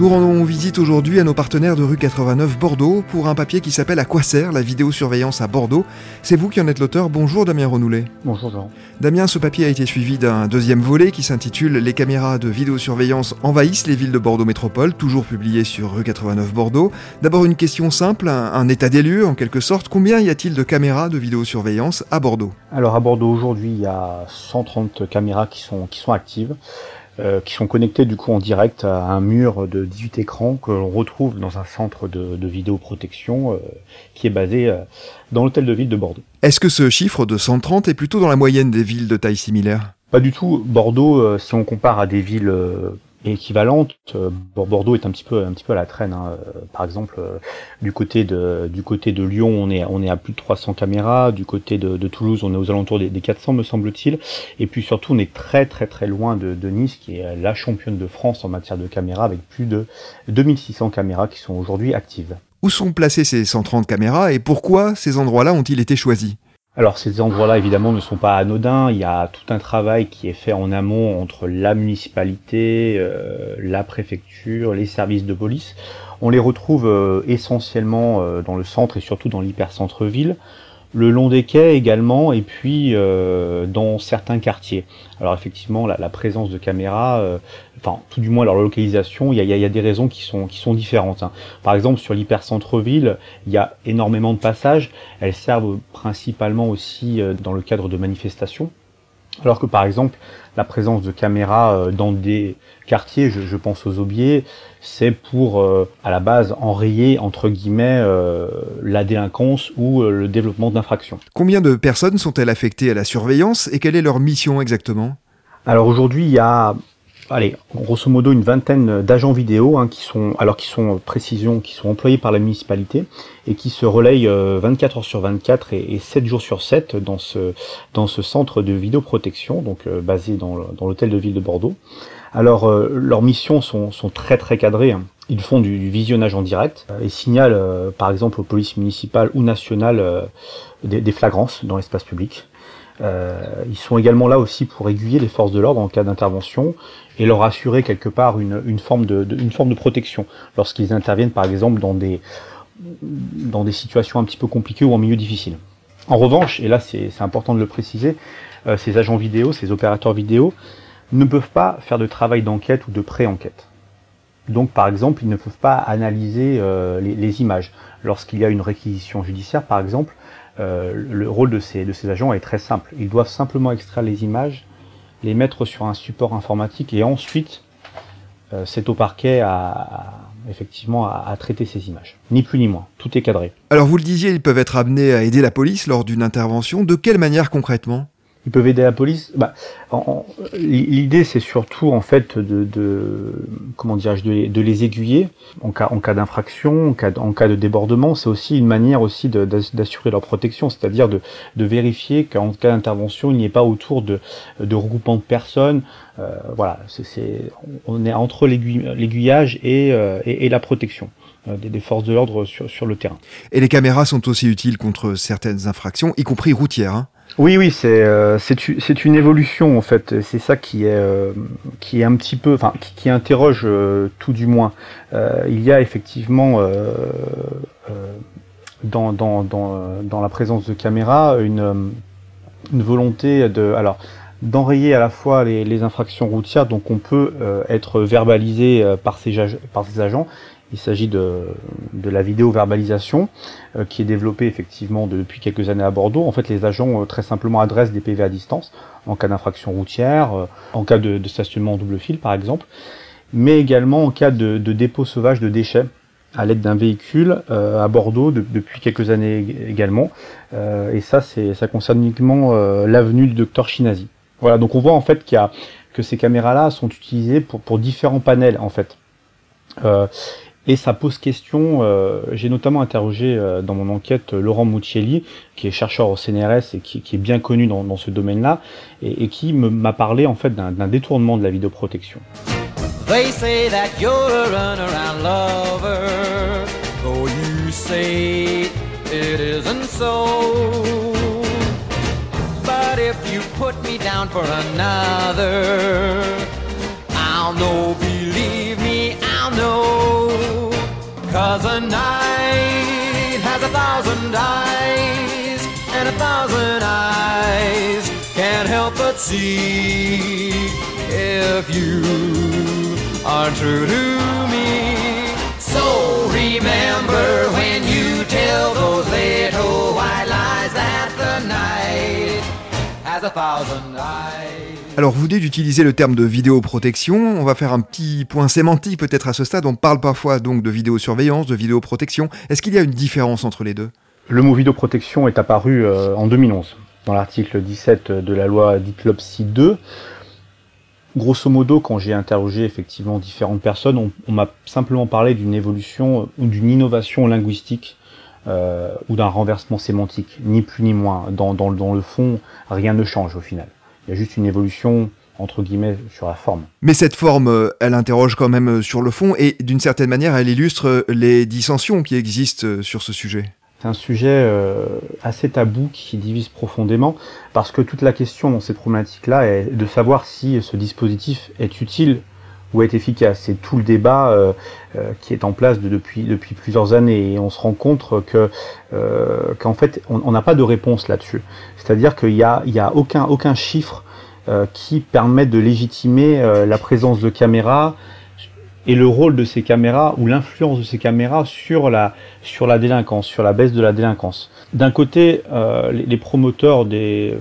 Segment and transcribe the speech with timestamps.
[0.00, 3.70] Nous rendons visite aujourd'hui à nos partenaires de rue 89 Bordeaux pour un papier qui
[3.70, 5.84] s'appelle À quoi sert la vidéosurveillance à Bordeaux
[6.22, 7.10] C'est vous qui en êtes l'auteur.
[7.10, 8.06] Bonjour Damien Renoulet.
[8.24, 8.70] Bonjour Jean.
[9.02, 13.34] Damien, ce papier a été suivi d'un deuxième volet qui s'intitule Les caméras de vidéosurveillance
[13.42, 16.92] envahissent les villes de Bordeaux Métropole, toujours publié sur rue 89 Bordeaux.
[17.20, 19.90] D'abord une question simple, un, un état des lieux en quelque sorte.
[19.90, 22.54] Combien y a-t-il de caméras de vidéosurveillance à Bordeaux?
[22.72, 26.54] Alors à Bordeaux aujourd'hui, il y a 130 caméras qui sont, qui sont actives.
[27.18, 30.70] Euh, qui sont connectés du coup en direct à un mur de 18 écrans que
[30.70, 33.56] l'on retrouve dans un centre de, de vidéoprotection euh,
[34.14, 34.76] qui est basé euh,
[35.32, 36.22] dans l'hôtel de ville de Bordeaux.
[36.40, 39.36] Est-ce que ce chiffre de 130 est plutôt dans la moyenne des villes de taille
[39.36, 39.92] similaire?
[40.12, 40.62] Pas du tout.
[40.64, 42.52] Bordeaux, si on compare à des villes
[43.24, 46.12] équivalentes, euh, Bordeaux est un petit peu un petit peu à la traîne.
[46.12, 46.32] hein.
[46.32, 47.38] Euh, Par exemple, euh,
[47.82, 50.74] du côté de du côté de Lyon, on est on est à plus de 300
[50.74, 51.32] caméras.
[51.32, 54.18] Du côté de, de Toulouse, on est aux alentours des, des 400, me semble-t-il.
[54.58, 57.54] Et puis surtout, on est très très très loin de, de Nice, qui est la
[57.54, 59.86] championne de France en matière de caméras, avec plus de
[60.28, 62.36] 2600 caméras qui sont aujourd'hui actives.
[62.62, 66.34] Où sont placées ces 130 caméras et pourquoi ces endroits-là ont-ils été choisis?
[66.76, 68.92] Alors ces endroits-là, évidemment, ne sont pas anodins.
[68.92, 73.56] Il y a tout un travail qui est fait en amont entre la municipalité, euh,
[73.58, 75.74] la préfecture, les services de police.
[76.22, 80.36] On les retrouve euh, essentiellement euh, dans le centre et surtout dans l'hypercentre-ville,
[80.92, 84.84] le long des quais également, et puis euh, dans certains quartiers.
[85.20, 87.38] Alors effectivement, la, présence de caméras, euh,
[87.78, 90.74] enfin tout du moins leur localisation, il y a des raisons qui sont, qui sont
[90.74, 91.22] différentes.
[91.22, 91.30] hein.
[91.62, 94.90] Par exemple, sur l'hypercentre-ville, il y a énormément de passages.
[95.20, 98.70] Elles servent principalement aussi euh, dans le cadre de manifestations.
[99.42, 100.18] Alors que par exemple,
[100.56, 104.44] la présence de caméras euh, dans des quartiers, je, je pense aux aubiers,
[104.80, 108.48] c'est pour euh, à la base enrayer entre guillemets euh,
[108.82, 111.20] la délinquance ou euh, le développement d'infractions.
[111.34, 115.16] Combien de personnes sont-elles affectées à la surveillance et quelle est leur mission exactement?
[115.66, 116.74] Alors aujourd'hui, il y a,
[117.30, 121.60] allez, grosso modo une vingtaine d'agents vidéo hein, qui sont, alors qui sont euh, précision,
[121.60, 123.04] qui sont employés par la municipalité
[123.46, 126.96] et qui se relayent euh, 24 heures sur 24 et, et 7 jours sur 7
[126.96, 127.54] dans ce
[127.94, 131.74] dans ce centre de vidéoprotection, donc euh, basé dans l'hôtel de ville de Bordeaux.
[132.32, 134.92] Alors euh, leurs missions sont, sont très très cadrées.
[134.92, 135.02] hein.
[135.30, 139.30] Ils font du, visionnage en direct euh, et signalent euh, par exemple aux polices municipales
[139.34, 140.22] ou nationales euh,
[140.82, 142.48] des flagrances dans l'espace public.
[143.02, 146.74] Euh, ils sont également là aussi pour aiguiller les forces de l'ordre en cas d'intervention
[147.18, 151.30] et leur assurer quelque part une, une, forme, de, une forme de protection lorsqu'ils interviennent
[151.30, 152.20] par exemple dans des,
[152.78, 155.56] dans des situations un petit peu compliquées ou en milieu difficile.
[156.08, 158.16] En revanche, et là c'est c'est important de le préciser,
[158.66, 160.52] euh, ces agents vidéo, ces opérateurs vidéo
[161.12, 163.66] ne peuvent pas faire de travail d'enquête ou de pré-enquête.
[164.48, 167.72] Donc par exemple, ils ne peuvent pas analyser euh, les, les images.
[168.02, 170.14] Lorsqu'il y a une réquisition judiciaire, par exemple,
[170.60, 172.94] euh, le rôle de ces, agents est très simple.
[172.98, 174.66] Ils doivent simplement extraire les images,
[175.24, 177.62] les mettre sur un support informatique et ensuite
[178.52, 180.14] euh, c'est au parquet à,
[180.48, 182.16] effectivement à traiter ces images.
[182.30, 182.86] Ni plus ni moins.
[182.98, 183.52] Tout est cadré.
[183.70, 186.84] Alors vous le disiez, ils peuvent être amenés à aider la police lors d'une intervention.
[186.84, 188.08] De quelle manière concrètement?
[188.46, 189.32] Ils peuvent aider la police.
[189.36, 189.52] Bah,
[190.54, 193.32] L'idée, c'est surtout en fait de, de
[193.76, 195.28] comment dirais-je, de, les- aiguiller
[195.60, 198.14] en cas, d'infraction, en cas, de- débordement.
[198.14, 201.20] C'est aussi une manière aussi d'assurer leur protection, c'est-à-dire de,
[201.56, 204.20] vérifier qu'en cas d'intervention, il n'y ait pas autour de,
[204.58, 205.82] de regroupement de personnes.
[206.18, 207.50] Euh, voilà, c'est-
[207.86, 211.10] on est entre l'aiguillage et, euh, et, la protection
[211.48, 213.18] euh, des, forces de l'ordre sur, sur le terrain.
[213.52, 216.94] Et les caméras sont aussi utiles contre certaines infractions, y compris routières.
[216.94, 217.08] hein.
[217.38, 220.20] Oui, oui, c'est euh, c'est une évolution en fait.
[220.22, 221.32] C'est ça qui est euh,
[221.78, 224.72] qui est un petit peu, enfin, qui, interroge euh, tout du moins.
[225.12, 226.60] Euh, il y a effectivement
[228.84, 231.92] dans dans dans dans la présence de caméras une
[232.72, 233.98] une volonté de alors
[234.42, 237.34] d'enrayer à la fois les, infractions routières, donc on peut
[237.68, 239.38] être verbalisé par ces
[240.00, 240.26] agents,
[240.72, 241.48] Il s'agit de,
[241.92, 243.28] de la vidéo-verbalisation
[243.76, 246.24] euh, qui est développée effectivement depuis quelques années à Bordeaux.
[246.24, 248.72] En fait, les agents euh, très simplement adressent des PV à distance
[249.06, 252.66] en cas d'infraction routière, euh, en cas de, de, stationnement en double fil par exemple,
[253.32, 255.86] mais également en cas de, de dépôt sauvage de déchets
[256.36, 260.12] à l'aide d'un véhicule à Bordeaux depuis quelques années également.
[260.52, 262.52] et ça, ça concerne uniquement
[262.86, 264.06] l'avenue du docteur Chinazi.
[264.40, 265.50] Voilà, donc on voit en fait qu'il y a
[265.92, 268.96] que ces caméras-là sont utilisées pour, pour différents panels en fait.
[269.84, 270.06] Euh,
[270.66, 271.78] et ça pose question.
[271.82, 275.24] Euh, J'ai notamment interrogé euh, dans mon enquête Laurent Muccielli,
[275.56, 278.60] qui est chercheur au CNRS et qui, est bien connu dans, ce domaine-là,
[279.02, 282.20] et, qui m'a parlé en fait d'un détournement de la vidéoprotection.
[283.06, 284.76] They say that you're a
[285.20, 286.64] lover,
[287.02, 288.70] though you say
[289.12, 291.12] it isn't so.
[292.64, 296.22] But if you put me down for another,
[297.10, 298.59] I'll know, believe.
[301.32, 305.62] Cause a night has a thousand eyes,
[305.94, 310.50] and a thousand eyes can't help but see
[311.08, 312.02] if you
[313.24, 314.02] are true to
[314.54, 315.28] me.
[315.58, 322.42] So remember when you tell those little white lies that the night
[323.04, 324.49] has a thousand eyes.
[325.00, 329.00] Alors vous venez d'utiliser le terme de vidéoprotection, on va faire un petit point sémantique
[329.00, 332.78] peut-être à ce stade, on parle parfois donc de vidéosurveillance, de vidéoprotection, est-ce qu'il y
[332.78, 333.88] a une différence entre les deux?
[334.28, 336.76] Le mot vidéoprotection est apparu euh, en 2011
[337.06, 339.78] dans l'article 17 de la loi DITLOPSI 2.
[341.16, 346.46] Grosso modo, quand j'ai interrogé effectivement différentes personnes, on, m'a simplement parlé d'une évolution ou
[346.46, 347.96] d'une innovation linguistique
[348.46, 351.28] euh, ou d'un renversement sémantique, ni plus ni moins.
[351.30, 351.54] Dans
[351.94, 352.38] le fond,
[352.68, 353.68] rien ne change au final.
[354.10, 355.08] Il y a juste une évolution
[355.38, 356.64] entre guillemets sur la forme.
[356.82, 360.10] Mais cette forme, euh, elle interroge quand même euh, sur le fond et d'une certaine
[360.10, 363.44] manière, elle illustre euh, les dissensions qui existent sur ce sujet.
[363.80, 364.46] C'est un sujet
[365.22, 367.16] assez tabou qui divise profondément
[367.54, 371.80] parce que toute la question dans cette problématique-là est de savoir si ce dispositif est
[371.80, 372.20] utile
[372.72, 373.42] ou est efficace.
[373.44, 374.52] C'est tout le débat euh,
[374.96, 378.04] euh, qui est en place de, depuis, depuis plusieurs années et on se rend compte
[378.26, 378.50] que
[378.92, 381.42] euh, qu'en fait on n'a pas de réponse là-dessus.
[381.76, 384.04] C'est-à-dire qu'il y a, y a aucun, aucun chiffre
[384.72, 387.94] qui permet de légitimer la présence de caméras
[388.86, 392.78] et le rôle de ces caméras ou l'influence de ces caméras sur la, sur la
[392.78, 394.50] délinquance, sur la baisse de la délinquance.
[394.72, 397.36] D'un côté, euh, les, les, promoteurs des,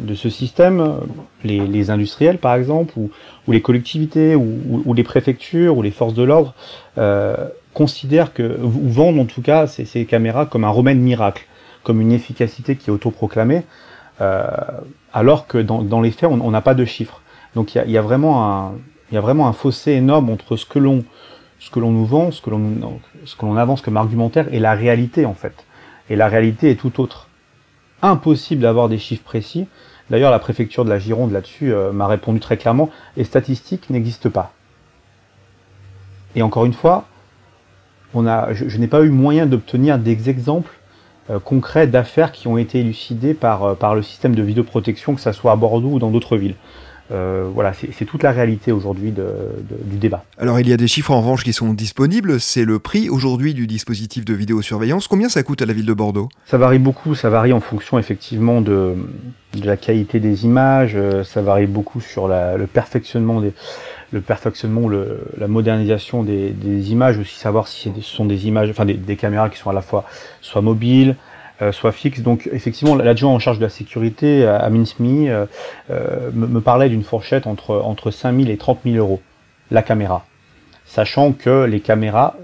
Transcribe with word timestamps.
de 0.00 0.14
ce 0.14 0.28
système, 0.28 0.98
les, 1.42 1.66
les, 1.66 1.90
industriels 1.90 2.38
par 2.38 2.54
exemple, 2.54 2.92
ou, 2.96 3.10
ou 3.46 3.52
les 3.52 3.60
collectivités, 3.60 4.36
ou, 4.36 4.82
ou, 4.84 4.94
les 4.94 5.02
préfectures, 5.02 5.76
ou 5.76 5.82
les 5.82 5.90
forces 5.90 6.14
de 6.14 6.22
l'ordre, 6.22 6.54
euh, 6.96 7.36
considèrent 7.74 8.32
que, 8.32 8.58
ou 8.60 8.88
vendent 8.88 9.18
en 9.18 9.24
tout 9.26 9.42
cas 9.42 9.66
ces, 9.66 9.84
ces, 9.84 10.04
caméras 10.04 10.46
comme 10.46 10.64
un 10.64 10.70
remède 10.70 10.98
miracle, 10.98 11.46
comme 11.82 12.00
une 12.00 12.12
efficacité 12.12 12.76
qui 12.76 12.90
est 12.90 12.92
autoproclamée, 12.92 13.62
euh, 14.20 14.46
alors 15.12 15.46
que 15.46 15.58
dans, 15.58 15.82
dans, 15.82 16.00
les 16.00 16.10
faits, 16.12 16.30
on 16.30 16.50
n'a 16.50 16.60
pas 16.60 16.74
de 16.74 16.84
chiffres. 16.84 17.20
Donc 17.54 17.74
il 17.74 17.78
y 17.78 17.80
a, 17.80 17.86
y 17.86 17.98
a, 17.98 18.02
vraiment 18.02 18.46
un, 18.46 18.72
il 19.10 19.14
y 19.14 19.18
a 19.18 19.20
vraiment 19.20 19.48
un 19.48 19.52
fossé 19.52 19.92
énorme 19.92 20.30
entre 20.30 20.56
ce 20.56 20.66
que 20.66 20.78
l'on 20.78 21.04
nous 21.74 22.06
vend, 22.06 22.30
ce 22.30 22.40
que 22.40 22.50
l'on 22.50 23.56
avance 23.56 23.80
comme 23.80 23.96
argumentaire 23.96 24.52
et 24.52 24.58
la 24.58 24.74
réalité 24.74 25.24
en 25.24 25.34
fait. 25.34 25.64
Et 26.10 26.16
la 26.16 26.28
réalité 26.28 26.70
est 26.70 26.76
tout 26.76 27.00
autre. 27.00 27.28
Impossible 28.02 28.62
d'avoir 28.62 28.88
des 28.88 28.98
chiffres 28.98 29.24
précis. 29.24 29.66
D'ailleurs, 30.10 30.30
la 30.30 30.38
préfecture 30.38 30.84
de 30.84 30.90
la 30.90 30.98
Gironde 30.98 31.32
là-dessus 31.32 31.72
euh, 31.72 31.92
m'a 31.92 32.06
répondu 32.06 32.40
très 32.40 32.56
clairement 32.56 32.90
les 33.16 33.24
statistiques 33.24 33.90
n'existent 33.90 34.30
pas. 34.30 34.52
Et 36.34 36.42
encore 36.42 36.64
une 36.64 36.72
fois, 36.72 37.06
je 38.14 38.78
n'ai 38.78 38.86
pas 38.86 39.02
eu 39.02 39.10
moyen 39.10 39.46
d'obtenir 39.46 39.98
des 39.98 40.30
exemples 40.30 40.78
euh, 41.30 41.38
concrets 41.38 41.86
d'affaires 41.86 42.32
qui 42.32 42.48
ont 42.48 42.56
été 42.56 42.80
élucidées 42.80 43.34
par, 43.34 43.64
euh, 43.64 43.74
par 43.74 43.94
le 43.94 44.02
système 44.02 44.34
de 44.34 44.42
vidéoprotection, 44.42 45.14
que 45.14 45.20
ce 45.20 45.32
soit 45.32 45.52
à 45.52 45.56
Bordeaux 45.56 45.90
ou 45.90 45.98
dans 45.98 46.10
d'autres 46.10 46.36
villes. 46.36 46.54
Euh, 47.10 47.48
voilà, 47.52 47.72
c'est 47.72 48.04
toute 48.04 48.22
la 48.22 48.32
réalité 48.32 48.70
aujourd'hui 48.70 49.12
de, 49.12 49.22
de, 49.22 49.76
du 49.82 49.96
débat. 49.96 50.24
Alors 50.38 50.60
il 50.60 50.68
y 50.68 50.72
a 50.72 50.76
des 50.76 50.88
chiffres 50.88 51.10
en 51.10 51.20
revanche 51.20 51.42
qui 51.42 51.52
sont 51.52 51.72
disponibles, 51.72 52.38
c'est 52.38 52.64
le 52.64 52.78
prix 52.78 53.08
aujourd'hui 53.08 53.54
du 53.54 53.66
dispositif 53.66 54.24
de 54.24 54.34
vidéosurveillance. 54.34 55.08
Combien 55.08 55.28
ça 55.28 55.42
coûte 55.42 55.62
à 55.62 55.66
la 55.66 55.72
ville 55.72 55.86
de 55.86 55.94
Bordeaux? 55.94 56.28
Ça 56.46 56.58
varie 56.58 56.78
beaucoup, 56.78 57.14
ça 57.14 57.30
varie 57.30 57.52
en 57.52 57.60
fonction 57.60 57.98
effectivement 57.98 58.60
de, 58.60 58.94
de 59.54 59.66
la 59.66 59.76
qualité 59.78 60.20
des 60.20 60.44
images, 60.44 60.92
euh, 60.96 61.24
ça 61.24 61.40
varie 61.40 61.66
beaucoup 61.66 62.00
sur 62.00 62.28
la, 62.28 62.56
le 62.56 62.66
perfectionnement 62.66 63.40
des 63.40 63.52
le 64.10 64.20
perfectionnement, 64.22 64.88
le, 64.88 65.20
la 65.36 65.48
modernisation 65.48 66.22
des, 66.22 66.50
des, 66.50 66.92
images, 66.92 67.18
aussi 67.18 67.38
savoir 67.38 67.68
si 67.68 67.92
ce 67.94 68.00
sont 68.00 68.24
des 68.24 68.46
images, 68.46 68.70
enfin 68.70 68.86
des, 68.86 68.94
des, 68.94 69.16
caméras 69.16 69.50
qui 69.50 69.58
sont 69.58 69.68
à 69.68 69.74
la 69.74 69.82
fois 69.82 70.06
soit 70.40 70.62
mobiles, 70.62 71.16
soit 71.72 71.92
fixe. 71.92 72.20
Donc 72.20 72.48
effectivement, 72.52 72.94
l'adjoint 72.94 73.32
en 73.32 73.38
charge 73.38 73.58
de 73.58 73.64
la 73.64 73.68
sécurité 73.70 74.46
à, 74.46 74.56
à 74.56 74.70
Minsmi 74.70 75.28
euh, 75.28 75.46
euh, 75.90 76.30
me, 76.32 76.60
parlait 76.60 76.88
d'une 76.88 77.02
fourchette 77.02 77.46
entre, 77.46 77.76
entre 77.76 78.10
5 78.10 78.36
000 78.36 78.50
et 78.50 78.56
30 78.56 78.80
000 78.84 78.96
euros, 78.96 79.20
la 79.70 79.82
caméra. 79.82 80.24
Sachant 80.84 81.32
que 81.32 81.64
les 81.64 81.80
caméras, 81.80 82.36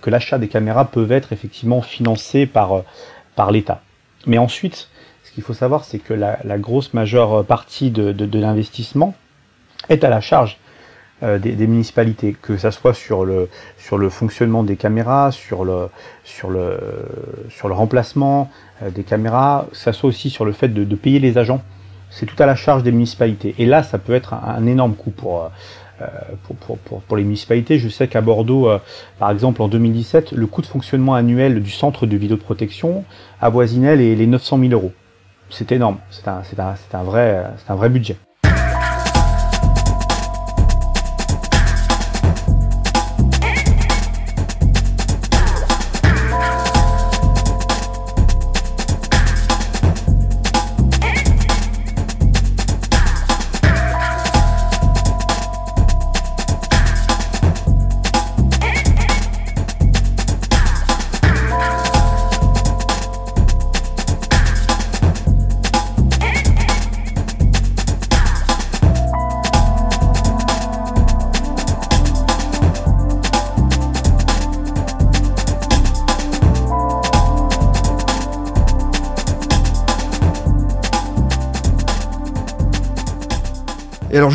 que 0.00 0.10
l'achat 0.10 0.38
des 0.38 0.48
caméras 0.48 0.86
peuvent 0.86 1.12
être 1.12 1.32
effectivement 1.32 1.82
financé 1.82 2.46
par, 2.46 2.82
par 3.36 3.52
l'État. 3.52 3.82
Mais 4.26 4.38
ensuite, 4.38 4.88
ce 5.22 5.32
qu'il 5.32 5.42
faut 5.42 5.54
savoir, 5.54 5.84
c'est 5.84 5.98
que 5.98 6.14
la, 6.14 6.58
grosse 6.58 6.94
majeure 6.94 7.44
partie 7.44 7.90
de, 7.90 8.12
de 8.12 8.38
l'investissement 8.38 9.14
est 9.88 10.02
à 10.04 10.10
la 10.10 10.20
charge 10.20 10.58
euh, 11.22 11.38
des, 11.38 11.52
des, 11.52 11.66
municipalités, 11.66 12.36
que 12.40 12.56
ça 12.56 12.70
soit 12.70 12.94
sur 12.94 13.24
le 13.24 13.48
sur 13.78 13.98
le 13.98 14.08
fonctionnement 14.08 14.62
des 14.62 14.76
caméras, 14.76 15.30
sur 15.30 15.64
le 15.64 15.88
sur 16.24 16.50
le 16.50 16.78
sur 17.48 17.68
le 17.68 17.74
remplacement 17.74 18.50
euh, 18.82 18.90
des 18.90 19.04
caméras, 19.04 19.66
ça 19.72 19.92
soit 19.92 20.08
aussi 20.08 20.30
sur 20.30 20.44
le 20.44 20.52
fait 20.52 20.68
de, 20.68 20.84
de 20.84 20.96
payer 20.96 21.18
les 21.18 21.38
agents. 21.38 21.62
C'est 22.10 22.26
tout 22.26 22.40
à 22.42 22.46
la 22.46 22.54
charge 22.54 22.82
des 22.82 22.92
municipalités. 22.92 23.54
Et 23.58 23.66
là, 23.66 23.82
ça 23.82 23.98
peut 23.98 24.12
être 24.12 24.34
un, 24.34 24.66
énorme 24.66 24.94
coût 24.94 25.10
pour, 25.10 25.50
euh, 26.00 26.06
pour, 26.44 26.56
pour, 26.56 26.78
pour, 26.78 27.00
pour, 27.00 27.16
les 27.16 27.24
municipalités. 27.24 27.78
Je 27.78 27.88
sais 27.88 28.06
qu'à 28.08 28.20
Bordeaux, 28.20 28.68
euh, 28.68 28.78
par 29.18 29.30
exemple, 29.30 29.62
en 29.62 29.68
2017, 29.68 30.32
le 30.32 30.46
coût 30.46 30.60
de 30.60 30.66
fonctionnement 30.66 31.14
annuel 31.14 31.62
du 31.62 31.70
centre 31.70 32.06
de 32.06 32.16
vidéoprotection 32.16 33.04
avoisinait 33.40 33.96
les, 33.96 34.14
les 34.14 34.26
900 34.26 34.58
000 34.58 34.72
euros. 34.72 34.92
C'est 35.48 35.72
énorme. 35.72 35.98
C'est 36.10 36.28
un, 36.28 36.42
un, 36.58 36.74
un, 36.92 37.02
vrai, 37.02 37.44
un 37.68 37.74
vrai 37.74 37.88
budget. 37.88 38.16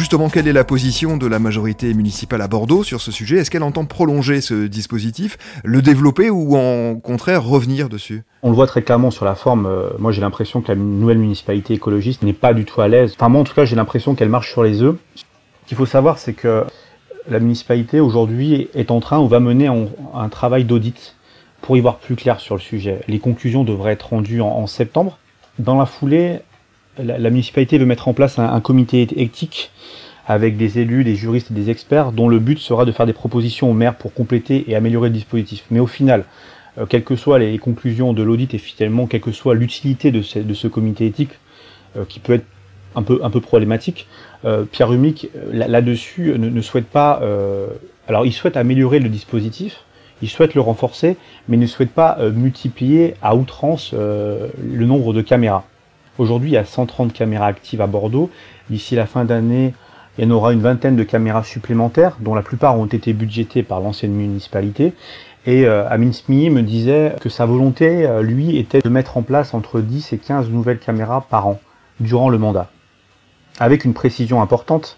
Justement, 0.07 0.29
quelle 0.29 0.47
est 0.47 0.53
la 0.53 0.63
position 0.63 1.17
de 1.17 1.27
la 1.27 1.37
majorité 1.37 1.93
municipale 1.93 2.41
à 2.41 2.47
Bordeaux 2.47 2.81
sur 2.81 3.01
ce 3.01 3.11
sujet? 3.11 3.39
Est-ce 3.39 3.51
qu'elle 3.51 3.61
entend 3.61 3.83
prolonger 3.83 4.39
ce 4.39 4.65
dispositif, 4.65 5.37
le 5.65 5.81
développer 5.81 6.29
ou 6.29 6.55
en 6.55 6.95
contraire 6.95 7.43
revenir 7.43 7.89
dessus? 7.89 8.23
On 8.41 8.49
le 8.49 8.55
voit 8.55 8.67
très 8.67 8.83
clairement 8.83 9.11
sur 9.11 9.25
la 9.25 9.35
forme. 9.35 9.65
Euh, 9.65 9.89
moi 9.99 10.13
j'ai 10.13 10.21
l'impression 10.21 10.61
que 10.61 10.69
la 10.69 10.75
nouvelle 10.75 11.17
municipalité 11.17 11.73
écologiste 11.73 12.23
n'est 12.23 12.31
pas 12.31 12.53
du 12.53 12.63
tout 12.63 12.79
à 12.79 12.87
l'aise. 12.87 13.15
Enfin 13.15 13.27
moi 13.27 13.41
en 13.41 13.43
tout 13.43 13.53
cas 13.53 13.65
j'ai 13.65 13.75
l'impression 13.75 14.15
qu'elle 14.15 14.29
marche 14.29 14.49
sur 14.49 14.63
les 14.63 14.81
œufs. 14.81 14.95
Ce 15.15 15.23
qu'il 15.67 15.75
faut 15.75 15.85
savoir 15.85 16.19
c'est 16.19 16.31
que 16.31 16.63
la 17.29 17.41
municipalité 17.41 17.99
aujourd'hui 17.99 18.69
est 18.75 18.91
en 18.91 19.01
train 19.01 19.19
ou 19.19 19.27
va 19.27 19.41
mener 19.41 19.67
un 19.67 20.29
travail 20.29 20.63
d'audit 20.63 21.17
pour 21.61 21.75
y 21.75 21.81
voir 21.81 21.97
plus 21.97 22.15
clair 22.15 22.39
sur 22.39 22.55
le 22.55 22.61
sujet. 22.61 23.01
Les 23.09 23.19
conclusions 23.19 23.65
devraient 23.65 23.91
être 23.91 24.11
rendues 24.11 24.39
en, 24.39 24.67
septembre. 24.67 25.17
Dans 25.59 25.77
la 25.77 25.85
foulée, 25.85 26.39
la, 27.00 27.30
municipalité 27.30 27.77
veut 27.77 27.86
mettre 27.86 28.08
en 28.08 28.13
place 28.13 28.39
un, 28.39 28.60
comité 28.62 29.08
éthique 29.16 29.72
avec 30.27 30.58
des 30.58 30.80
élus, 30.80 31.04
des 31.04 31.16
juristes 31.16 31.51
et 31.51 31.54
des 31.54 31.70
experts 31.70 32.12
dont 32.12 32.27
le 32.27 32.39
but 32.39 32.60
sera 32.60 32.86
de 32.86 32.92
faire 32.92 33.06
des 33.06 33.13
propositions 33.13 33.72
au 33.72 33.74
maire 33.74 33.96
pour 33.96 34.13
compléter 34.13 34.66
et 34.70 34.75
améliorer 34.75 35.10
le 35.10 35.13
dispositif. 35.13 35.63
Mais 35.72 35.80
au 35.80 35.88
final, 35.88 36.25
euh, 36.77 36.86
quelles 36.86 37.04
que 37.04 37.16
soient 37.16 37.39
les 37.39 37.58
conclusions 37.58 38.13
de 38.13 38.24
l'audit 38.24 38.54
et 38.54 38.58
finalement 38.58 39.08
quelle 39.08 39.22
que 39.22 39.32
soit 39.32 39.56
l'utilité 39.56 40.12
de, 40.12 40.22
ce, 40.22 40.68
comité 40.68 41.06
éthique, 41.06 41.32
euh, 41.96 42.04
qui 42.08 42.20
peut 42.20 42.34
être 42.34 42.46
un 42.96 43.04
peu, 43.04 43.42
problématique, 43.42 44.08
euh, 44.44 44.63
Pierre 44.63 44.92
Humic, 44.92 45.30
là-dessus, 45.51 46.34
ne, 46.38 46.62
souhaite 46.62 46.88
pas... 46.88 47.22
alors 48.08 48.25
il 48.25 48.34
souhaite 48.34 48.58
améliorer 48.58 48.98
le 48.98 49.08
dispositif, 49.08 49.84
il 50.24 50.30
souhaite 50.30 50.56
le 50.56 50.62
renforcer, 50.62 51.16
mais 51.48 51.58
ne 51.58 51.68
souhaite 51.68 51.92
pas 51.92 52.18
multiplier 52.34 53.13
à 53.22 53.36
outrance 53.36 53.94
le 53.94 54.86
nombre 54.86 55.13
de 55.13 55.22
caméras. 55.22 55.68
Aujourd'hui, 56.17 56.50
il 56.50 56.53
y 56.53 56.57
a 56.57 56.65
130 56.65 57.13
caméras 57.13 57.47
actives 57.47 57.81
à 57.81 57.88
Bordeaux. 57.88 58.31
D'ici 58.69 58.95
la 58.95 59.05
fin 59.05 59.24
d'année, 59.24 59.74
il 60.17 60.25
y 60.25 60.27
en 60.27 60.31
aura 60.31 60.51
une 60.51 60.62
vingtaine 60.62 60.95
de 60.95 61.03
caméras 61.03 61.43
supplémentaires, 61.43 62.17
dont 62.19 62.33
la 62.33 62.41
plupart 62.41 62.79
ont 62.79 62.88
été 62.88 63.13
budgétées 63.13 63.62
par 63.62 63.81
l'ancienne 63.81 64.13
municipalité. 64.13 64.93
Et 65.45 65.65
euh, 65.67 65.88
Amin 65.89 66.12
me 66.27 66.62
disait 66.62 67.15
que 67.21 67.29
sa 67.29 67.45
volonté, 67.45 68.07
euh, 68.07 68.24
lui, 68.24 68.57
était 68.57 68.81
de 68.81 68.89
mettre 68.89 69.17
en 69.17 69.21
place 69.21 69.53
entre 69.53 69.79
10 69.79 70.12
et 70.13 70.17
15 70.17 70.50
nouvelles 70.50 70.79
caméras 70.79 71.25
par 71.29 71.47
an, 71.47 71.59
durant 72.00 72.29
le 72.29 72.39
mandat. 72.39 72.69
Avec 73.59 73.86
une 73.86 73.93
précision 73.93 74.41
importante 74.41 74.97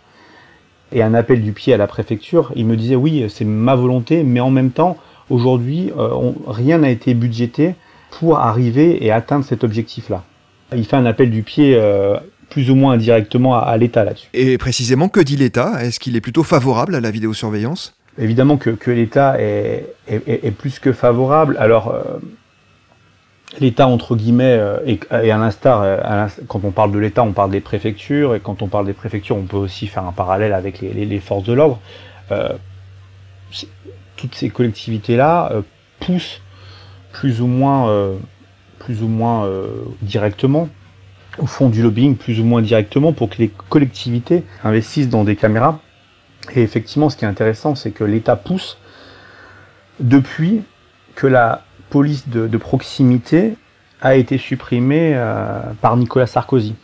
et 0.94 1.04
un 1.04 1.14
appel 1.14 1.44
du 1.44 1.52
pied 1.52 1.74
à 1.74 1.78
la 1.78 1.88
préfecture, 1.88 2.52
il 2.56 2.66
me 2.66 2.78
disait 2.78 2.96
oui, 2.96 3.26
c'est 3.30 3.46
ma 3.46 3.76
volonté, 3.76 4.24
mais 4.24 4.40
en 4.40 4.50
même 4.52 4.72
temps, 4.72 4.98
aujourd'hui, 5.30 5.92
euh, 5.98 6.32
rien 6.48 6.80
n'a 6.80 6.90
été 6.90 7.14
budgété 7.14 7.76
pour 8.10 8.40
arriver 8.40 9.06
et 9.06 9.12
atteindre 9.12 9.46
cet 9.46 9.66
objectif-là. 9.66 10.24
Il 10.76 10.86
fait 10.86 10.96
un 10.96 11.06
appel 11.06 11.32
du 11.32 11.44
pied 11.44 11.76
euh, 11.76 12.18
plus 12.50 12.70
ou 12.70 12.76
moins 12.76 12.94
indirectement 12.94 13.58
à, 13.58 13.76
l'État 13.78 14.04
là-dessus. 14.04 14.28
Et 14.34 14.58
précisément, 14.58 15.10
que 15.10 15.20
dit 15.20 15.36
l'État? 15.36 15.84
Est-ce 15.84 16.00
qu'il 16.00 16.16
est 16.16 16.22
plutôt 16.22 16.44
favorable 16.44 16.96
à 16.96 17.00
la 17.00 17.12
vidéosurveillance? 17.12 17.96
Évidemment 18.18 18.58
que, 18.58 18.92
l'État 18.92 19.38
est, 19.40 19.96
plus 20.58 20.80
que 20.80 20.92
favorable. 20.92 21.56
Alors, 21.60 21.90
euh, 21.90 22.04
l'État, 23.60 23.88
entre 23.88 24.16
guillemets, 24.16 24.58
euh, 24.60 24.78
et, 24.86 25.00
à 25.12 25.38
l'instar, 25.38 25.86
quand 26.48 26.62
on 26.64 26.72
parle 26.72 26.92
de 26.92 27.00
l'État, 27.00 27.24
on 27.24 27.32
parle 27.32 27.52
des 27.52 27.62
préfectures, 27.62 28.36
et 28.36 28.40
quand 28.40 28.62
on 28.62 28.68
parle 28.68 28.86
des 28.86 28.94
préfectures, 28.94 29.38
on 29.38 29.46
peut 29.46 29.58
aussi 29.58 29.88
faire 29.88 30.06
un 30.06 30.12
parallèle 30.12 30.54
avec 30.54 30.82
les 30.82 31.20
forces 31.20 31.46
de 31.46 31.54
l'ordre. 31.54 31.80
toutes 34.18 34.36
ces 34.36 34.50
collectivités-là 34.50 35.52
poussent 36.00 36.42
plus 37.12 37.42
ou 37.42 37.48
moins 37.48 38.18
plus 38.80 39.04
ou 39.04 39.08
moins 39.08 39.46
euh, 39.46 39.68
directement, 40.02 40.70
au 41.38 41.46
fond 41.46 41.70
du 41.70 41.84
lobbying 41.84 42.16
plus 42.16 42.40
ou 42.40 42.44
moins 42.44 42.62
directement 42.62 43.14
pour 43.14 43.30
que 43.30 43.38
les 43.38 43.50
collectivités 43.70 44.44
investissent 44.64 45.10
dans 45.10 45.24
des 45.24 45.36
caméras. 45.36 45.80
Et 46.56 46.64
effectivement, 46.64 47.10
ce 47.10 47.18
qui 47.18 47.26
est 47.26 47.28
intéressant, 47.28 47.76
c'est 47.76 47.92
que 47.92 48.04
l'État 48.04 48.36
pousse 48.36 48.78
depuis 50.00 50.64
que 51.16 51.28
la 51.28 51.64
police 51.90 52.28
de, 52.30 52.58
proximité 52.58 53.56
a 54.02 54.16
été 54.16 54.38
supprimée 54.38 55.14
euh, 55.16 55.62
par 55.82 55.98
Nicolas 55.98 56.28
Sarkozy. 56.28 56.76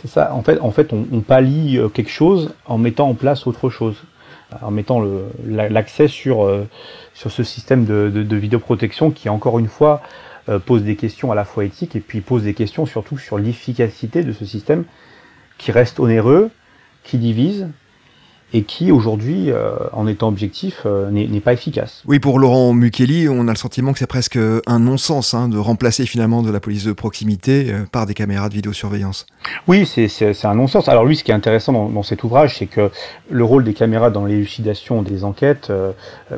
C'est 0.00 0.08
ça, 0.08 0.34
en 0.34 0.42
fait, 0.42 0.60
en 0.60 0.70
fait 0.70 0.92
on, 0.92 1.20
pallie 1.20 1.78
euh, 1.78 1.88
quelque 1.88 2.10
chose 2.10 2.54
en 2.66 2.78
mettant 2.78 3.08
en 3.08 3.14
place 3.14 3.46
autre 3.46 3.70
chose, 3.70 3.96
en 4.60 4.70
mettant 4.70 5.02
l'accès 5.46 6.08
sur, 6.08 6.46
sur 7.14 7.30
ce 7.30 7.42
système 7.42 7.86
de, 7.86 8.10
de 8.10 8.36
vidéoprotection 8.36 9.10
qui, 9.10 9.30
encore 9.30 9.58
une 9.58 9.68
fois, 9.68 10.02
euh, 10.48 10.58
pose 10.58 10.82
des 10.82 10.96
questions 10.96 11.30
à 11.30 11.36
la 11.36 11.44
fois 11.44 11.64
éthiques 11.64 11.94
et 11.94 12.00
puis 12.00 12.20
pose 12.20 12.42
des 12.42 12.54
questions 12.54 12.84
surtout 12.84 13.16
sur 13.16 13.38
l'efficacité 13.38 14.24
de 14.24 14.32
ce 14.32 14.44
système 14.44 14.84
qui 15.56 15.70
reste 15.70 16.00
onéreux, 16.00 16.50
qui 17.04 17.16
divise 17.16 17.68
et 18.52 18.64
qui 18.64 18.90
aujourd'hui, 18.90 19.50
euh, 19.50 19.76
en 19.92 20.08
étant 20.08 20.26
objectif, 20.26 20.82
euh, 20.84 21.10
n'est 21.10 21.40
pas 21.40 21.52
efficace. 21.52 22.02
Oui, 22.06 22.18
pour 22.18 22.40
Laurent 22.40 22.72
Mukeli, 22.72 23.28
on 23.28 23.46
a 23.46 23.52
le 23.52 23.56
sentiment 23.56 23.92
que 23.92 24.00
c'est 24.00 24.08
presque 24.08 24.36
un 24.66 24.78
non-sens 24.80 25.32
hein, 25.32 25.48
de 25.48 25.56
remplacer 25.56 26.06
finalement 26.06 26.42
de 26.42 26.50
la 26.50 26.58
police 26.58 26.84
de 26.84 26.92
proximité 26.92 27.72
par 27.92 28.06
des 28.06 28.14
caméras 28.14 28.48
de 28.48 28.54
vidéosurveillance. 28.54 29.26
Oui, 29.68 29.86
c'est 29.86 30.44
un 30.44 30.54
non-sens. 30.54 30.88
Alors 30.88 31.04
lui, 31.04 31.16
ce 31.16 31.22
qui 31.24 31.30
est 31.30 31.34
intéressant 31.34 31.72
dans, 31.72 31.88
dans 31.88 32.02
cet 32.02 32.24
ouvrage, 32.24 32.58
c'est 32.58 32.66
que 32.66 32.90
le 33.30 33.44
rôle 33.44 33.62
des 33.64 33.74
caméras 33.74 34.10
dans 34.10 34.26
l'élucidation 34.26 35.02
des 35.02 35.24
enquêtes 35.24 35.72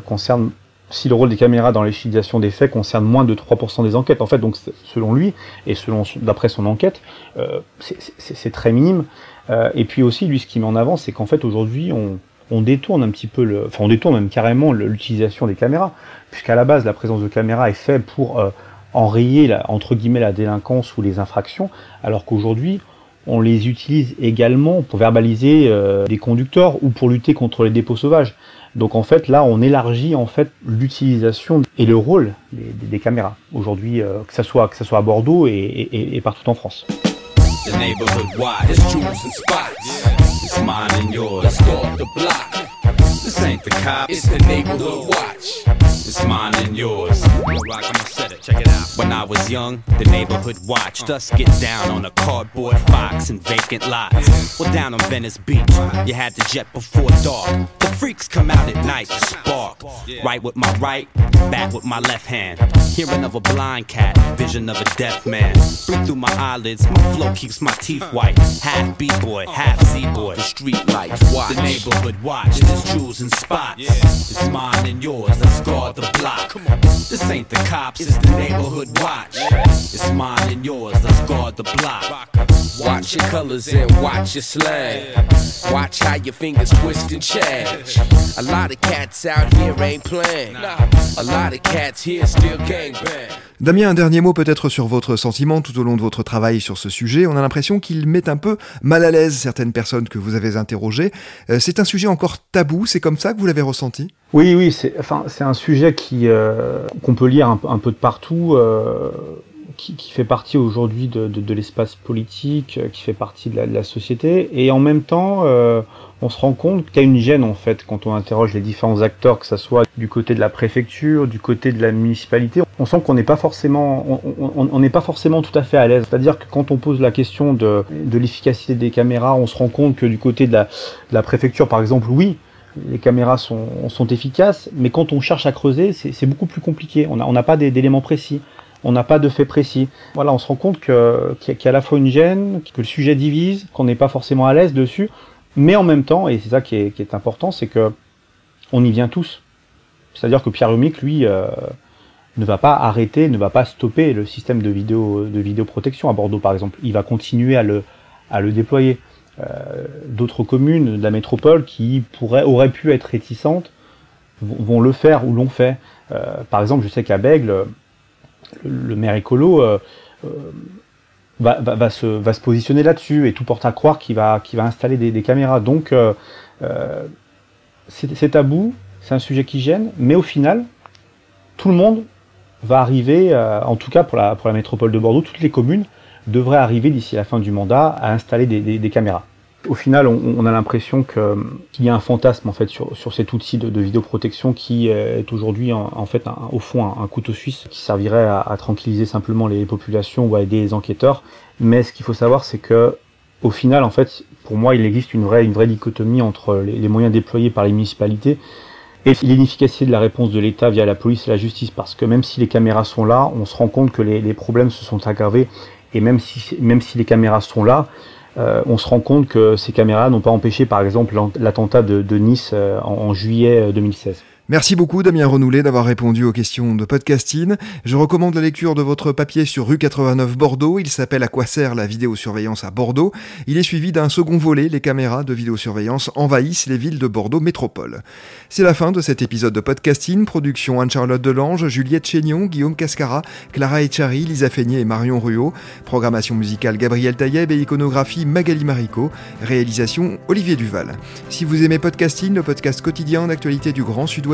concerne 0.05 0.51
si 0.95 1.09
le 1.09 1.15
rôle 1.15 1.29
des 1.29 1.37
caméras 1.37 1.73
dans 1.73 1.83
l'élucidation 1.83 2.39
des 2.39 2.51
faits 2.51 2.71
concerne 2.71 3.05
moins 3.05 3.25
de 3.25 3.35
3% 3.35 3.83
des 3.83 3.97
enquêtes, 3.97 4.21
en 4.21 4.27
fait, 4.27 4.39
donc 4.39 4.57
selon 4.85 5.13
lui 5.13 5.35
et 5.67 5.75
selon 5.75 6.05
d'après 6.17 6.49
son 6.49 6.67
enquête, 6.67 7.01
euh, 7.37 7.61
c'est 7.81 8.51
très 8.53 8.73
minime. 8.73 9.05
Euh, 9.51 9.71
et 9.75 9.85
puis 9.85 10.03
aussi, 10.03 10.27
lui, 10.27 10.39
ce 10.39 10.47
qu'il 10.47 10.63
met 10.63 10.69
en 10.69 10.77
avant, 10.77 10.97
c'est 10.97 11.11
qu'en 11.11 11.27
fait 11.27 11.45
aujourd'hui, 11.45 11.93
on, 11.93 12.19
détourne 12.61 13.03
un 13.03 13.11
petit 13.11 13.27
peu, 13.27 13.43
le, 13.43 13.67
enfin 13.67 13.83
on 13.83 13.89
détourne 13.89 14.15
même 14.15 14.29
carrément 14.29 14.73
l'utilisation 14.73 15.49
des 15.49 15.57
caméras, 15.57 15.93
puisqu'à 16.31 16.55
la 16.55 16.65
base, 16.65 16.85
la 16.85 16.93
présence 16.93 17.21
de 17.21 17.27
caméras 17.27 17.69
est 17.69 17.73
faite 17.73 18.07
pour 18.07 18.39
euh, 18.39 18.51
enrayer 18.93 19.49
la, 19.49 19.69
entre 19.69 19.97
guillemets 19.97 20.21
la 20.21 20.33
délinquance 20.33 20.97
ou 20.97 21.03
les 21.03 21.19
infractions, 21.19 21.69
alors 22.05 22.25
qu'aujourd'hui, 22.25 22.81
on 23.27 23.41
les 23.41 23.67
utilise 23.67 24.15
également 24.21 24.83
pour 24.83 25.01
verbaliser 25.01 25.73
des 26.07 26.19
conducteurs 26.19 26.83
ou 26.85 26.91
pour 26.91 27.09
lutter 27.09 27.33
contre 27.33 27.65
les 27.65 27.71
dépôts 27.71 27.97
sauvages. 27.97 28.37
Donc 28.77 28.95
en 28.95 29.03
fait 29.03 29.29
là 29.29 29.45
on 29.45 29.63
élargit 29.63 30.15
en 30.15 30.27
fait 30.27 30.51
l'utilisation 30.67 31.63
et 31.79 31.87
le 31.87 31.97
rôle 31.97 32.35
des, 32.53 32.99
caméras 32.99 33.37
aujourd'hui 33.53 34.01
euh, 34.01 34.21
que 34.27 34.33
ça 34.33 34.43
soit 34.43 34.69
que 34.69 34.77
ça 34.77 34.85
soit 34.85 34.99
à 34.99 35.03
Bordeaux 35.03 35.47
et, 35.47 36.21
partout 36.23 36.49
en 36.49 36.55
France. 36.55 36.87
When 48.97 49.11
I 49.11 49.25
was 49.25 49.51
young, 49.51 49.83
the 49.99 50.05
neighborhood 50.05 50.57
watched 50.69 51.11
us 51.11 51.31
get 51.31 51.49
down 51.61 51.91
on 51.91 52.05
a 52.05 52.11
cardboard 52.13 52.77
box 52.87 53.31
and 53.31 53.43
vacant 53.43 53.89
lots. 53.89 54.59
Well, 54.61 54.73
down 54.73 54.95
on 54.95 55.01
Venice 55.11 55.37
Beach, 55.37 55.69
you 56.07 56.15
had 56.15 56.37
to 56.37 56.45
jet 56.49 56.73
before 56.73 57.11
dark. 57.25 57.84
Freaks 57.97 58.29
come 58.29 58.51
out 58.51 58.69
at 58.69 58.85
night 58.85 59.07
to 59.07 59.19
spark. 59.21 59.83
Right 60.25 60.43
with 60.43 60.57
my 60.57 60.71
right, 60.75 61.09
back 61.51 61.73
with 61.73 61.85
my 61.85 62.01
left 62.01 62.27
hand. 62.27 62.61
Hearing 62.95 63.25
of 63.25 63.35
a 63.35 63.41
blind 63.41 63.89
cat, 63.89 64.17
vision 64.37 64.69
of 64.69 64.81
a 64.81 64.85
deaf 64.97 65.25
man. 65.27 65.55
Blink 65.87 66.07
through 66.07 66.17
my 66.17 66.33
eyelids, 66.33 66.87
my 66.89 67.15
flow 67.15 67.33
keeps 67.35 67.61
my 67.61 67.73
teeth 67.73 68.05
white. 68.13 68.39
Half 68.63 68.99
B-boy, 68.99 69.47
half 69.47 69.83
Z-boy. 69.87 70.35
The 70.37 70.43
street 70.43 70.87
lights 70.89 71.33
watch. 71.33 71.55
The 71.55 71.63
neighborhood 71.63 72.23
watch. 72.23 72.57
There's 72.59 72.85
jewels 72.93 73.21
and 73.21 73.33
spots. 73.33 73.83
It's 73.83 74.49
mine 74.49 74.87
and 74.87 75.03
yours, 75.03 75.41
let's 75.41 75.61
guard 75.61 75.97
the 75.97 76.11
block. 76.19 76.53
This 76.53 77.31
ain't 77.31 77.49
the 77.49 77.57
cops, 77.57 78.01
it's 78.01 78.19
the 78.19 78.31
neighborhood 78.37 78.89
watch. 79.01 79.37
It's 79.37 80.11
mine 80.13 80.53
and 80.53 80.65
yours, 80.65 80.94
the 81.57 81.63
block. 81.63 82.29
Watch 82.81 83.15
your 83.15 83.25
colors 83.31 83.69
and 83.69 83.91
watch 84.03 84.35
your 84.35 84.43
slang. 84.43 85.15
Watch 85.71 86.01
how 86.01 86.17
your 86.17 86.35
fingers 86.35 86.71
twist 86.71 87.13
and 87.13 87.23
change. 87.23 87.99
A 88.39 88.43
lot 88.43 88.73
of 88.73 88.81
cats 88.81 89.27
out 89.27 89.53
here 89.55 89.75
ain't 89.81 90.05
playing. 90.05 90.57
A 90.57 91.23
lot 91.23 91.53
of 91.53 91.63
cats 91.63 92.03
here 92.03 92.27
still 92.27 92.59
gangbang. 92.59 93.31
Damien, 93.61 93.91
un 93.91 93.95
dernier 93.95 94.21
mot 94.21 94.33
peut-être 94.33 94.69
sur 94.69 94.89
votre 94.89 95.17
sentiment 95.17 95.63
tout 95.63 95.79
au 95.79 95.85
long 95.85 95.97
de 95.97 96.03
votre 96.03 96.23
travail 96.23 96.61
sur 96.61 96.77
ce 96.77 96.91
sujet. 96.91 97.27
On 97.27 97.37
a 97.37 97.41
l'impression 97.41 97.79
qu'il 97.79 98.07
met 98.07 98.29
un 98.29 98.37
peu 98.37 98.57
mal 98.83 99.05
à 99.05 99.11
l'aise 99.11 99.35
certaines 99.35 99.73
personnes 99.73 100.09
que 100.09 100.19
vous 100.19 100.35
avez 100.35 100.57
interrogées. 100.57 101.13
Euh, 101.51 101.59
c'est 101.61 101.79
un 101.79 101.85
sujet 101.85 102.09
encore 102.09 102.39
tabou, 102.51 102.85
c'est 102.85 103.01
comme 103.01 103.17
ça 103.17 103.33
que 103.33 103.39
vous 103.39 103.47
l'avez 103.47 103.63
ressenti? 103.63 104.13
Oui, 104.33 104.55
oui, 104.55 104.73
c'est 104.73 104.95
enfin, 104.99 105.25
un 105.41 105.55
sujet 105.55 105.95
qui 105.95 106.27
euh, 106.27 106.87
qu'on 107.03 107.15
peut 107.15 107.29
lire 107.29 107.49
un, 107.49 107.79
peu 107.79 107.93
de 107.93 107.97
partout. 107.97 108.55
Euh, 108.55 109.13
qui, 109.77 109.95
qui, 109.95 110.11
fait 110.11 110.25
partie 110.25 110.57
aujourd'hui 110.57 111.09
de, 111.09 111.29
de, 111.29 111.41
de 111.41 111.55
l'espace 111.55 111.95
politique, 111.95 112.81
qui 112.93 113.03
fait 113.03 113.13
partie 113.13 113.51
de 113.51 113.57
la, 113.57 113.67
de 113.67 113.75
la, 113.75 113.83
société, 113.83 114.49
et 114.53 114.71
en 114.71 114.79
même 114.79 115.03
temps, 115.03 115.43
euh, 115.45 115.83
on 116.23 116.29
se 116.29 116.39
rend 116.39 116.53
compte 116.53 116.87
qu'il 116.87 116.97
y 117.03 117.05
a 117.05 117.09
une 117.09 117.19
gêne 117.19 117.45
en 117.45 117.55
fait 117.55 117.85
quand 117.87 118.07
on 118.07 118.15
interroge 118.15 118.55
les 118.55 118.61
différents 118.61 119.03
acteurs, 119.03 119.39
que 119.39 119.47
ce 119.47 119.57
soit 119.57 119.85
du 119.99 120.09
côté 120.09 120.35
de 120.35 120.41
la 120.41 120.49
préfecture, 120.49 121.27
du 121.27 121.39
côté 121.39 121.73
de 121.73 121.83
la 121.83 121.93
municipalité. 121.93 122.63
On 122.79 122.87
sent 122.87 123.01
qu'on 123.05 123.15
n'est 123.15 123.23
pas 123.23 123.37
forcément, 123.37 124.21
on 124.39 124.79
n'est 124.79 124.91
pas 124.91 125.01
forcément 125.01 125.43
tout 125.43 125.57
à 125.59 125.63
fait 125.63 125.77
à 125.77 125.87
l'aise. 125.87 126.05
C'est-à-dire 126.09 126.39
que 126.39 126.45
quand 126.51 126.71
on 126.71 126.77
pose 126.77 127.01
la 127.01 127.11
question 127.11 127.53
de, 127.53 127.85
de 127.91 128.19
l'efficacité 128.19 128.75
des 128.75 128.91
caméras, 128.91 129.35
on 129.35 129.47
se 129.47 129.57
rend 129.57 129.69
compte 129.69 129.97
que 129.97 130.07
du 130.07 130.19
côté 130.19 130.47
de 130.47 130.53
la, 130.53 130.69
la 131.13 131.23
préfecture, 131.23 131.69
par 131.69 131.81
exemple, 131.81 132.07
oui, 132.11 132.39
les 132.91 132.99
caméras 132.99 133.39
sont, 133.39 133.89
sont, 133.89 134.07
efficaces, 134.09 134.69
mais 134.73 134.91
quand 134.91 135.13
on 135.13 135.21
cherche 135.21 135.47
à 135.47 135.53
creuser, 135.53 135.93
c'est 135.93 136.27
beaucoup 136.27 136.47
plus 136.47 136.61
compliqué. 136.61 137.07
On 137.09 137.17
n'a 137.17 137.27
on 137.27 137.43
pas 137.43 137.57
d'éléments 137.57 138.01
précis, 138.01 138.41
on 138.85 138.93
n'a 138.93 139.05
pas 139.05 139.19
de 139.19 139.29
faits 139.29 139.49
précis. 139.49 139.89
Voilà, 140.15 140.33
on 140.33 140.39
se 140.39 140.47
rend 140.47 140.57
compte 140.57 140.81
qu'il 140.81 140.95
qu 141.41 141.53
y, 141.53 141.57
qu 141.57 141.65
y, 141.65 141.69
a 141.69 141.71
à 141.71 141.73
la 141.73 141.81
fois 141.81 141.99
une 141.99 142.09
gêne, 142.09 142.61
que 142.63 142.81
le 142.81 142.85
sujet 142.85 143.15
divise, 143.15 143.67
qu'on 143.73 143.85
n'est 143.85 143.95
pas 143.95 144.09
forcément 144.09 144.47
à 144.47 144.55
l'aise 144.55 144.73
dessus, 144.73 145.11
mais 145.57 145.77
en 145.77 145.83
même 145.83 146.05
temps, 146.05 146.29
et 146.29 146.39
c'est 146.39 146.51
ça 146.51 146.61
qui 146.61 146.77
est, 146.77 146.91
qui 146.91 147.03
est 147.03 147.15
important, 147.15 147.51
c'est 147.51 147.67
que 147.67 147.93
on 148.73 148.85
y 148.85 148.91
vient 148.91 149.09
tous. 149.09 149.43
C'est-à-dire 150.15 150.43
que 150.43 150.51
Pierre 150.51 150.73
Humic, 150.73 151.03
lui, 151.03 151.27
euh, 151.27 151.47
ne 152.37 152.45
va 152.45 152.59
pas 152.59 152.75
arrêter, 152.75 153.29
ne 153.29 153.39
va 153.39 153.51
pas 153.51 153.65
stopper 153.65 154.13
le 154.13 154.27
système 154.27 154.63
de 154.63 154.71
vidéo 154.71 155.27
de 155.27 155.41
vidéoprotection 155.41 156.09
à 156.09 156.13
Bordeaux, 156.13 156.39
par 156.39 156.53
exemple. 156.53 156.79
Il 156.83 156.93
va 156.93 157.03
continuer 157.03 157.57
à 157.57 157.63
le, 157.63 157.83
à 158.31 158.41
le 158.41 158.53
déployer. 158.53 158.99
Euh, 159.41 159.87
D'autres 160.07 160.45
communes 160.45 160.97
de 160.99 161.03
la 161.03 161.11
métropole 161.11 161.65
qui 161.65 162.05
pourraient, 162.13 162.45
auraient 162.45 162.71
pu 162.71 162.93
être 162.93 163.05
réticentes 163.05 163.71
vont 164.43 164.81
le 164.81 164.93
faire 164.93 165.27
ou 165.27 165.33
l'ont 165.33 165.49
fait. 165.49 165.77
Euh, 166.13 166.43
par 166.51 166.61
exemple, 166.61 166.85
je 166.85 166.89
sais 166.89 167.05
qu'à 167.05 167.19
Bègle, 167.19 167.67
le, 168.65 168.97
maire 168.97 169.15
écolo 169.15 169.63
euh, 169.63 169.79
va, 171.41 171.61
va, 171.61 171.91
se, 171.91 172.41
positionner 172.41 172.83
là-dessus 172.83 173.29
et 173.29 173.33
tout 173.33 173.45
porte 173.45 173.65
à 173.65 173.73
croire 173.73 173.99
qu'il 173.99 174.17
va, 174.17 174.41
installer 174.59 174.97
des, 174.97 175.23
caméras. 175.23 175.61
Donc, 175.61 175.93
euh, 175.93 176.13
euh, 176.63 177.05
c'est 177.89 178.31
tabou, 178.31 178.75
c'est 179.01 179.15
un 179.15 179.19
sujet 179.19 179.45
qui 179.45 179.61
gêne, 179.61 179.91
mais 179.99 180.15
au 180.15 180.23
final, 180.23 180.65
tout 181.57 181.69
le 181.69 181.75
monde 181.75 182.05
va 182.63 182.81
arriver, 182.81 183.33
euh, 183.33 183.63
en 183.63 183.77
tout 183.77 183.91
cas 183.91 184.05
pour 184.05 184.17
la, 184.17 184.37
métropole 184.53 184.93
de 184.93 184.99
Bordeaux, 184.99 185.21
toutes 185.21 185.41
les 185.41 185.51
communes 185.51 185.85
devraient 186.27 186.57
arriver 186.57 186.91
d'ici 186.91 187.17
la 187.17 187.25
fin 187.25 187.39
du 187.39 187.51
mandat 187.51 187.89
à 187.89 188.13
installer 188.13 188.47
des 188.47 188.91
caméras. 188.91 189.25
Au 189.69 189.75
final, 189.75 190.07
on, 190.07 190.45
a 190.45 190.53
l'impression 190.53 191.03
qu'il 191.03 191.85
y 191.85 191.89
a 191.89 191.95
un 191.95 192.01
fantasme 192.01 192.49
en 192.49 192.53
fait 192.53 192.69
sur, 192.69 192.95
sur 192.97 193.15
cet 193.15 193.33
outil 193.33 193.57
de, 193.57 193.71
de 193.71 193.81
vidéoprotection 193.81 194.53
qui 194.53 194.89
est 194.89 195.33
aujourd'hui 195.33 195.73
en, 195.73 196.07
fait 196.07 196.25
au 196.53 196.59
fond 196.59 196.85
un, 196.85 197.07
couteau 197.07 197.33
suisse 197.33 197.65
qui 197.71 197.79
servirait 197.79 198.27
à, 198.27 198.55
tranquilliser 198.59 199.07
simplement 199.07 199.47
les 199.47 199.65
populations 199.65 200.27
ou 200.27 200.37
à 200.37 200.43
aider 200.43 200.61
les 200.61 200.75
enquêteurs. 200.75 201.23
Mais 201.61 201.83
ce 201.83 201.95
qu'il 201.95 202.05
faut 202.05 202.13
savoir, 202.13 202.45
c'est 202.45 202.59
que 202.59 202.99
au 203.43 203.51
final, 203.51 203.85
en 203.85 203.91
fait, 203.91 204.25
pour 204.45 204.57
moi, 204.57 204.75
il 204.75 204.85
existe 204.85 205.15
une 205.15 205.25
vraie, 205.25 205.45
une 205.45 205.53
vraie 205.53 205.67
dichotomie 205.67 206.23
entre 206.23 206.57
les, 206.57 206.73
les 206.73 206.89
moyens 206.89 207.13
déployés 207.13 207.51
par 207.51 207.65
les 207.65 207.73
municipalités 207.73 208.39
et 209.07 209.13
l'inefficacité 209.23 209.87
de 209.87 209.93
la 209.93 210.01
réponse 210.01 210.31
de 210.31 210.41
l'État 210.41 210.71
via 210.71 210.87
la 210.87 210.95
police 210.95 211.29
et 211.29 211.31
la 211.31 211.37
justice. 211.37 211.71
Parce 211.71 211.95
que 211.95 212.05
même 212.05 212.23
si 212.23 212.41
les 212.41 212.49
caméras 212.49 212.85
sont 212.85 213.05
là, 213.05 213.31
on 213.35 213.45
se 213.45 213.55
rend 213.55 213.69
compte 213.69 213.93
que 213.93 214.03
les, 214.03 214.21
les 214.21 214.35
problèmes 214.35 214.71
se 214.71 214.85
sont 214.85 215.07
aggravés. 215.07 215.49
Et 215.93 216.01
même 216.01 216.21
si, 216.21 216.57
même 216.61 216.81
si 216.81 216.99
les 216.99 217.05
caméras 217.05 217.41
sont 217.41 217.65
là, 217.65 217.89
euh, 218.37 218.63
on 218.67 218.79
se 218.79 218.89
rend 218.89 219.01
compte 219.01 219.29
que 219.29 219.57
ces 219.57 219.73
caméras 219.73 220.11
n'ont 220.11 220.21
pas 220.21 220.31
empêché, 220.31 220.67
par 220.67 220.83
exemple, 220.83 221.15
l'attentat 221.39 221.83
de, 221.83 222.19
Nice 222.19 222.51
euh, 222.53 222.81
en, 222.81 222.95
en, 222.95 223.15
juillet 223.15 223.73
2016. 223.73 224.23
Merci 224.51 224.77
beaucoup 224.77 225.03
Damien 225.03 225.27
Renoulet 225.27 225.63
d'avoir 225.63 225.87
répondu 225.87 226.23
aux 226.23 226.33
questions 226.33 226.75
de 226.75 226.85
podcasting. 226.85 227.57
Je 227.87 227.97
recommande 227.97 228.35
la 228.35 228.43
lecture 228.43 228.75
de 228.75 228.83
votre 228.83 229.11
papier 229.11 229.47
sur 229.47 229.67
rue 229.67 229.79
89 229.79 230.37
Bordeaux. 230.37 230.79
Il 230.79 230.91
s'appelle 230.91 231.23
À 231.23 231.29
quoi 231.29 231.47
sert 231.47 231.75
la 231.75 231.87
vidéosurveillance 231.87 232.63
à 232.63 232.71
Bordeaux? 232.71 233.11
Il 233.47 233.57
est 233.57 233.63
suivi 233.63 233.91
d'un 233.91 234.11
second 234.11 234.37
volet, 234.37 234.69
les 234.69 234.83
caméras 234.83 235.25
de 235.25 235.33
vidéosurveillance 235.33 236.11
envahissent 236.15 236.67
les 236.67 236.77
villes 236.77 236.99
de 236.99 237.07
Bordeaux 237.07 237.41
métropole. 237.41 238.03
C'est 238.51 238.63
la 238.63 238.75
fin 238.75 238.93
de 238.93 239.01
cet 239.01 239.23
épisode 239.23 239.55
de 239.55 239.61
podcasting. 239.61 240.27
Production 240.27 240.79
Anne-Charlotte 240.83 241.23
Delange, 241.23 241.67
Juliette 241.69 242.07
Chénion, 242.07 242.45
Guillaume 242.45 242.77
Cascara, 242.77 243.23
Clara 243.51 243.81
Echari, 243.81 244.27
Lisa 244.27 244.51
Feignet 244.51 244.81
et 244.81 244.85
Marion 244.85 245.21
Ruot. 245.21 245.55
Programmation 245.87 246.35
musicale 246.35 246.77
Gabriel 246.77 247.17
Taïeb 247.17 247.51
et 247.51 247.57
iconographie 247.63 248.27
Magali 248.27 248.65
Marico. 248.67 249.11
Réalisation 249.41 250.19
Olivier 250.29 250.57
Duval. 250.57 250.99
Si 251.31 251.47
vous 251.47 251.65
aimez 251.65 251.79
podcasting, 251.79 252.35
le 252.35 252.43
podcast 252.43 252.83
quotidien 252.83 253.29
d'actualité 253.29 253.73
du 253.73 253.83
Grand 253.83 254.07
Sud-Ouest 254.07 254.34